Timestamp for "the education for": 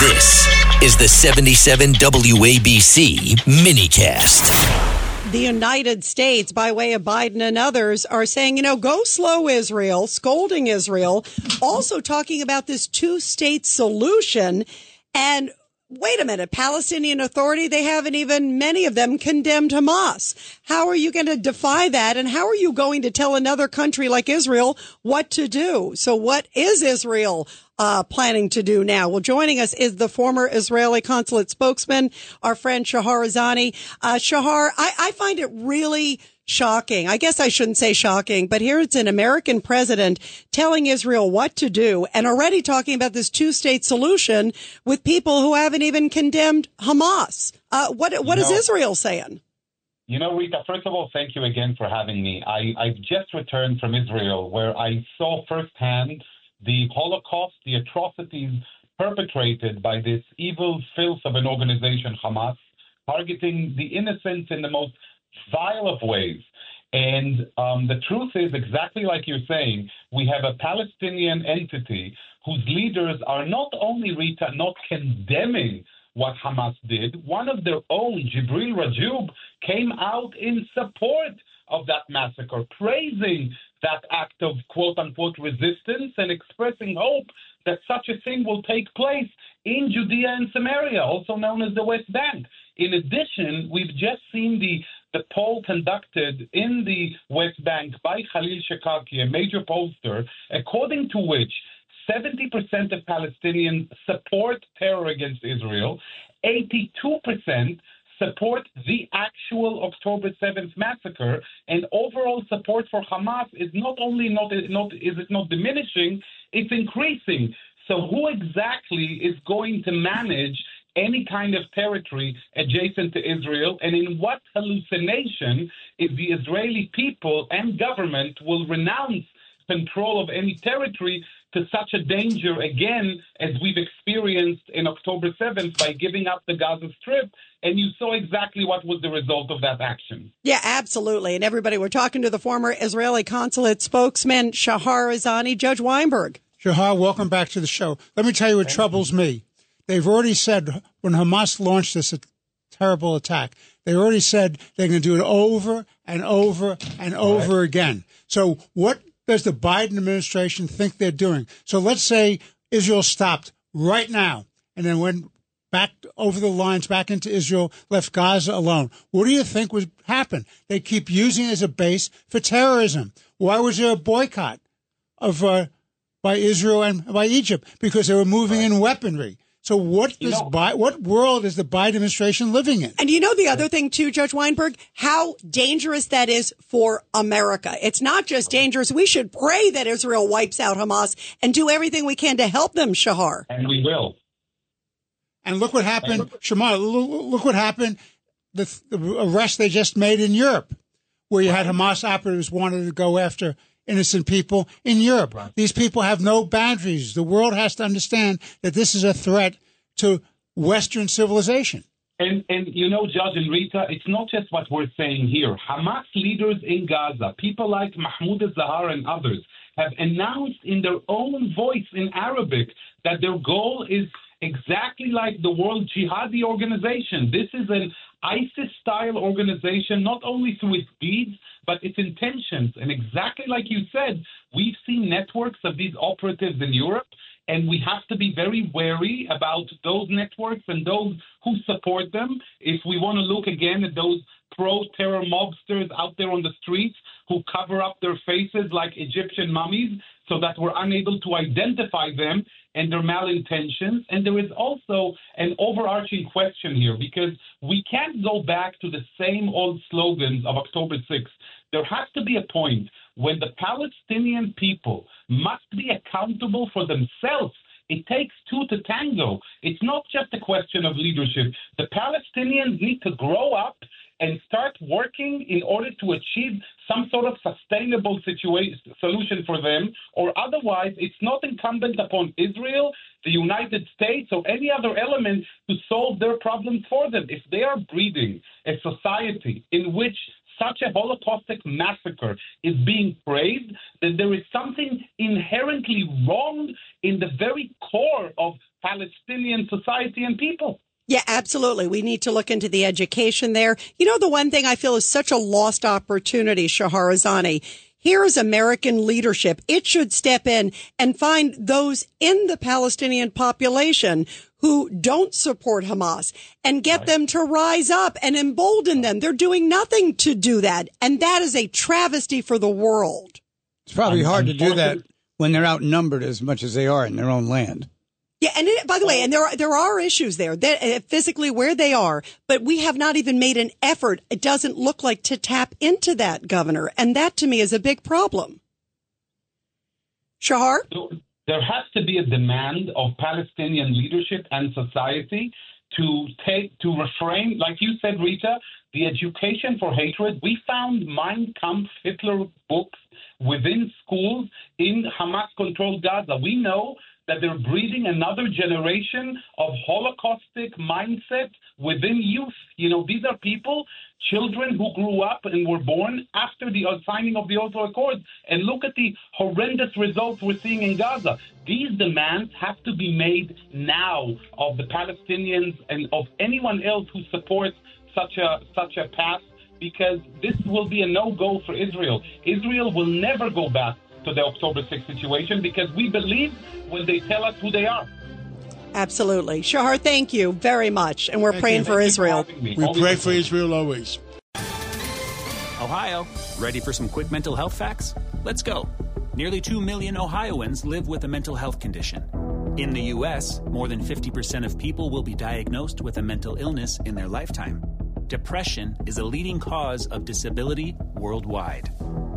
348.94-349.92